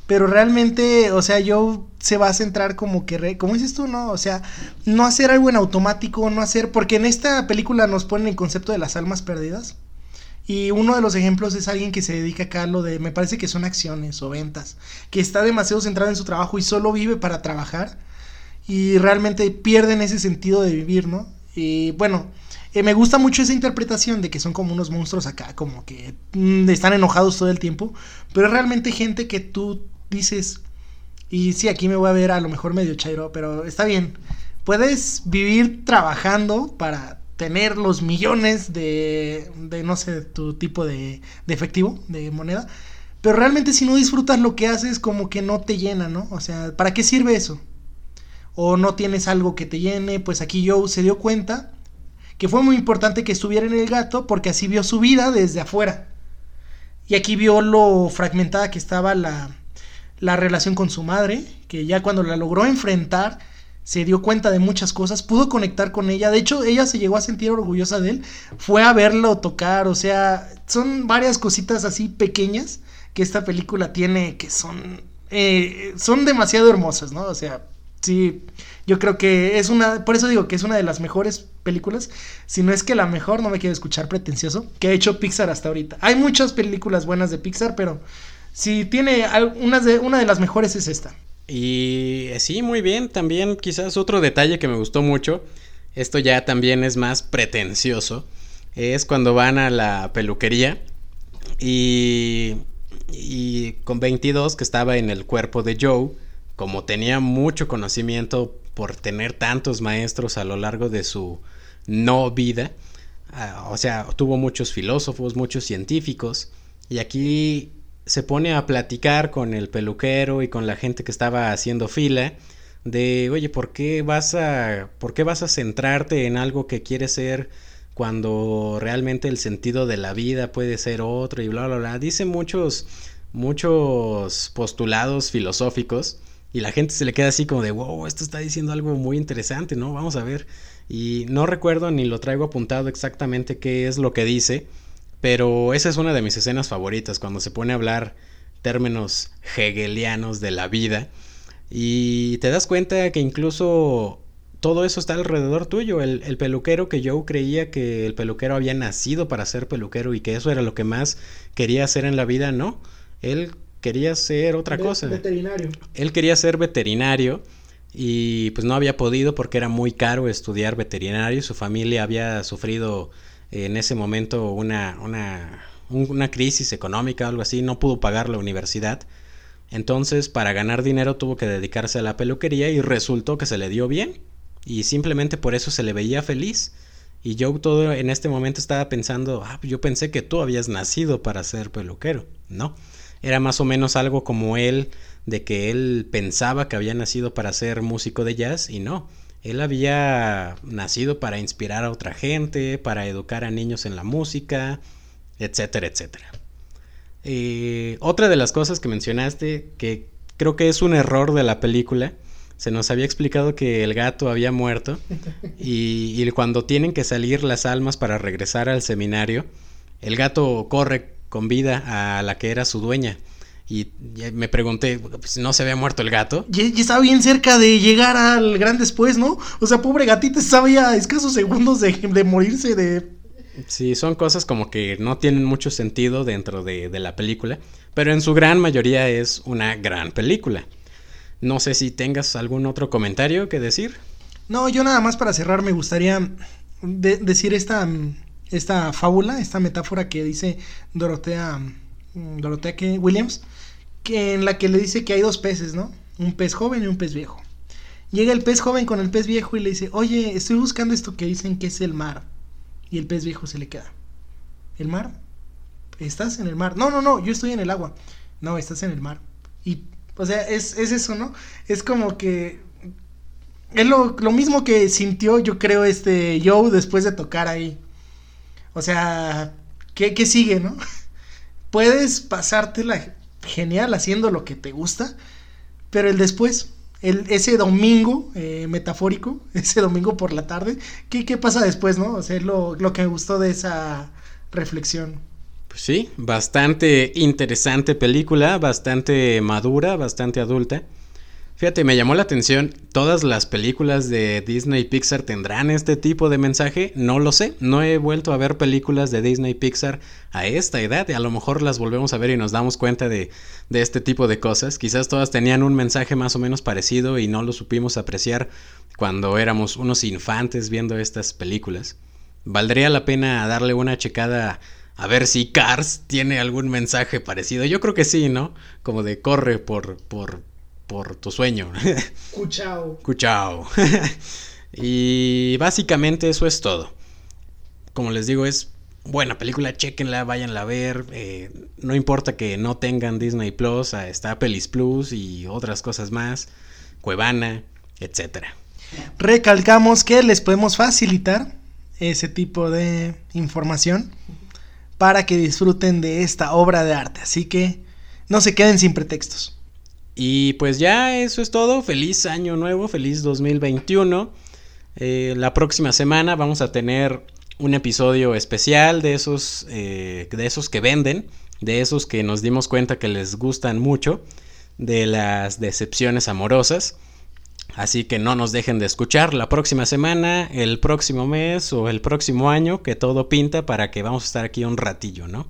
[0.07, 4.11] Pero realmente, o sea, yo se va a centrar como que, como dices tú, ¿no?
[4.11, 4.43] O sea,
[4.85, 8.73] no hacer algo en automático, no hacer, porque en esta película nos ponen el concepto
[8.73, 9.77] de las almas perdidas.
[10.47, 13.13] Y uno de los ejemplos es alguien que se dedica acá a lo de, me
[13.13, 14.77] parece que son acciones o ventas,
[15.11, 17.97] que está demasiado centrado en su trabajo y solo vive para trabajar
[18.67, 21.29] y realmente pierden ese sentido de vivir, ¿no?
[21.55, 22.27] Y bueno,
[22.75, 26.15] eh, me gusta mucho esa interpretación de que son como unos monstruos acá, como que
[26.33, 27.93] mm, están enojados todo el tiempo,
[28.33, 30.61] pero es realmente gente que tú dices,
[31.29, 34.19] y sí, aquí me voy a ver a lo mejor medio chairo, pero está bien,
[34.65, 41.55] puedes vivir trabajando para tener los millones de, de no sé, tu tipo de, de
[41.55, 42.67] efectivo, de moneda,
[43.21, 46.27] pero realmente si no disfrutas lo que haces, como que no te llena, ¿no?
[46.31, 47.61] O sea, ¿para qué sirve eso?
[48.55, 51.73] O no tienes algo que te llene, pues aquí Joe se dio cuenta
[52.43, 55.61] que fue muy importante que estuviera en el gato porque así vio su vida desde
[55.61, 56.09] afuera.
[57.07, 59.51] Y aquí vio lo fragmentada que estaba la,
[60.19, 63.39] la relación con su madre, que ya cuando la logró enfrentar,
[63.85, 67.17] se dio cuenta de muchas cosas, pudo conectar con ella, de hecho ella se llegó
[67.17, 68.25] a sentir orgullosa de él,
[68.59, 72.81] fue a verlo tocar, o sea, son varias cositas así pequeñas
[73.15, 75.01] que esta película tiene que son,
[75.31, 77.23] eh, son demasiado hermosas, ¿no?
[77.23, 77.63] O sea,
[78.03, 78.43] sí,
[78.87, 82.11] yo creo que es una, por eso digo que es una de las mejores películas,
[82.47, 85.51] si no es que la mejor, no me quiero escuchar pretencioso, que ha hecho Pixar
[85.51, 85.99] hasta ahorita.
[86.01, 88.01] Hay muchas películas buenas de Pixar, pero
[88.53, 89.25] si tiene
[89.57, 91.15] una de, una de las mejores es esta.
[91.47, 95.45] Y eh, sí, muy bien, también quizás otro detalle que me gustó mucho,
[95.95, 98.27] esto ya también es más pretencioso,
[98.75, 100.81] es cuando van a la peluquería
[101.59, 102.57] y,
[103.11, 106.11] y con 22 que estaba en el cuerpo de Joe,
[106.57, 111.41] como tenía mucho conocimiento por tener tantos maestros a lo largo de su
[111.87, 112.73] no vida,
[113.33, 116.53] ah, o sea, tuvo muchos filósofos, muchos científicos,
[116.89, 117.73] y aquí
[118.07, 122.35] se pone a platicar con el peluquero y con la gente que estaba haciendo fila
[122.85, 127.13] de, oye, ¿por qué vas a, por qué vas a centrarte en algo que quieres
[127.13, 127.51] ser
[127.95, 131.99] cuando realmente el sentido de la vida puede ser otro y bla, bla, bla?
[131.99, 132.87] Dice muchos,
[133.33, 136.19] muchos postulados filosóficos
[136.53, 139.17] y la gente se le queda así como de, wow, esto está diciendo algo muy
[139.17, 139.93] interesante, ¿no?
[139.95, 140.47] Vamos a ver.
[140.89, 144.67] Y no recuerdo ni lo traigo apuntado exactamente qué es lo que dice,
[145.21, 148.15] pero esa es una de mis escenas favoritas, cuando se pone a hablar
[148.61, 151.09] términos hegelianos de la vida.
[151.71, 154.21] Y te das cuenta que incluso
[154.61, 156.03] todo eso está alrededor tuyo.
[156.03, 160.21] El, el, peluquero que yo creía que el peluquero había nacido para ser peluquero y
[160.21, 161.17] que eso era lo que más
[161.55, 162.79] quería hacer en la vida, no.
[163.23, 165.09] Él quería ser otra cosa.
[165.09, 165.69] Veterinario.
[165.93, 167.43] Él quería ser veterinario
[167.93, 171.43] y pues no había podido porque era muy caro estudiar veterinario.
[171.43, 173.11] Su familia había sufrido
[173.51, 179.01] en ese momento una, una, una crisis económica, algo así, no pudo pagar la universidad.
[179.71, 183.69] Entonces, para ganar dinero tuvo que dedicarse a la peluquería y resultó que se le
[183.69, 184.21] dio bien.
[184.65, 186.73] Y simplemente por eso se le veía feliz.
[187.25, 191.23] Y yo todo en este momento estaba pensando, ah, yo pensé que tú habías nacido
[191.23, 192.27] para ser peluquero.
[192.49, 192.75] No,
[193.23, 194.91] era más o menos algo como él,
[195.27, 199.09] de que él pensaba que había nacido para ser músico de jazz y no.
[199.43, 204.81] Él había nacido para inspirar a otra gente, para educar a niños en la música,
[205.39, 206.31] etcétera, etcétera.
[207.25, 211.61] Eh, otra de las cosas que mencionaste, que creo que es un error de la
[211.61, 212.13] película,
[212.57, 214.99] se nos había explicado que el gato había muerto
[215.59, 219.45] y, y, cuando tienen que salir las almas para regresar al seminario,
[220.01, 223.17] el gato corre con vida a la que era su dueña.
[223.67, 223.89] Y
[224.35, 226.45] me pregunté, pues, ¿no se había muerto el gato?
[226.53, 229.39] Y, estaba bien cerca de llegar al gran después, ¿no?
[229.59, 233.09] O sea, pobre gatita estaba ya a escasos segundos de, de morirse de...
[233.67, 237.59] Sí, son cosas como que no tienen mucho sentido dentro de, de la película,
[237.95, 240.67] pero en su gran mayoría es una gran película.
[241.41, 243.97] No sé si tengas algún otro comentario que decir.
[244.51, 246.31] No, yo nada más para cerrar me gustaría
[246.83, 247.89] de decir esta
[248.53, 250.59] esta fábula, esta metáfora que dice
[250.95, 251.59] Dorotea,
[252.15, 253.43] mm, Dorotea Williams,
[254.03, 255.91] que en la que le dice que hay dos peces, ¿no?
[256.19, 257.43] Un pez joven y un pez viejo.
[258.11, 261.17] Llega el pez joven con el pez viejo y le dice, oye, estoy buscando esto
[261.17, 262.25] que dicen que es el mar.
[262.91, 263.91] Y el pez viejo se le queda.
[264.79, 265.19] ¿El mar?
[265.99, 266.77] ¿Estás en el mar?
[266.77, 267.95] No, no, no, yo estoy en el agua.
[268.41, 269.21] No, estás en el mar.
[269.65, 269.85] Y,
[270.17, 271.33] o sea, es, es eso, ¿no?
[271.69, 272.61] Es como que...
[273.73, 277.79] Es lo, lo mismo que sintió, yo creo, este Joe después de tocar ahí.
[278.75, 279.53] O sea,
[279.95, 280.77] ¿qué, sigue, no?
[281.71, 285.17] Puedes pasártela genial haciendo lo que te gusta,
[285.91, 286.71] pero el después,
[287.01, 292.15] el, ese domingo eh, metafórico, ese domingo por la tarde, ¿qué, qué pasa después, no?
[292.15, 294.11] O sea, lo, lo que me gustó de esa
[294.51, 295.21] reflexión.
[295.69, 300.83] Pues sí, bastante interesante película, bastante madura, bastante adulta.
[301.63, 306.37] Fíjate, me llamó la atención, ¿todas las películas de Disney Pixar tendrán este tipo de
[306.37, 306.93] mensaje?
[306.97, 310.01] No lo sé, no he vuelto a ver películas de Disney Pixar
[310.33, 313.09] a esta edad, y a lo mejor las volvemos a ver y nos damos cuenta
[313.09, 313.31] de,
[313.69, 314.77] de este tipo de cosas.
[314.77, 318.49] Quizás todas tenían un mensaje más o menos parecido y no lo supimos apreciar
[318.97, 321.97] cuando éramos unos infantes viendo estas películas.
[322.45, 324.59] Valdría la pena darle una checada
[324.97, 327.65] a ver si Cars tiene algún mensaje parecido.
[327.65, 328.53] Yo creo que sí, ¿no?
[328.83, 330.43] Como de corre por, por,
[330.93, 331.73] por tu sueño.
[332.31, 332.99] Cuchao.
[333.03, 333.67] Cuchao.
[334.73, 336.93] y básicamente eso es todo.
[337.95, 338.71] Como les digo, es
[339.05, 341.07] buena película, chequenla, váyanla a ver.
[341.13, 346.49] Eh, no importa que no tengan Disney Plus, está Pelis Plus y otras cosas más.
[347.01, 347.63] Cuevana,
[347.99, 348.55] etcétera.
[349.19, 351.55] Recalcamos que les podemos facilitar
[351.99, 354.13] ese tipo de información
[354.99, 357.21] para que disfruten de esta obra de arte.
[357.23, 357.83] Así que
[358.29, 359.59] no se queden sin pretextos.
[360.15, 361.83] Y pues ya eso es todo.
[361.83, 364.31] Feliz año nuevo, feliz 2021.
[364.97, 367.25] Eh, la próxima semana vamos a tener
[367.59, 371.27] un episodio especial de esos, eh, de esos que venden,
[371.61, 374.23] de esos que nos dimos cuenta que les gustan mucho,
[374.79, 376.97] de las decepciones amorosas.
[377.75, 382.03] Así que no nos dejen de escuchar la próxima semana, el próximo mes o el
[382.03, 385.47] próximo año, que todo pinta para que vamos a estar aquí un ratillo, ¿no?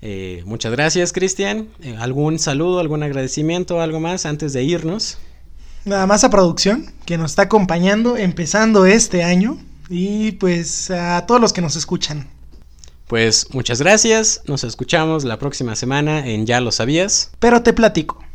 [0.00, 1.68] Eh, muchas gracias, Cristian.
[1.82, 5.18] Eh, ¿Algún saludo, algún agradecimiento, algo más antes de irnos?
[5.84, 9.58] Nada más a producción, que nos está acompañando empezando este año.
[9.88, 12.28] Y pues a todos los que nos escuchan.
[13.06, 17.30] Pues muchas gracias, nos escuchamos la próxima semana en Ya lo sabías.
[17.38, 18.27] Pero te platico.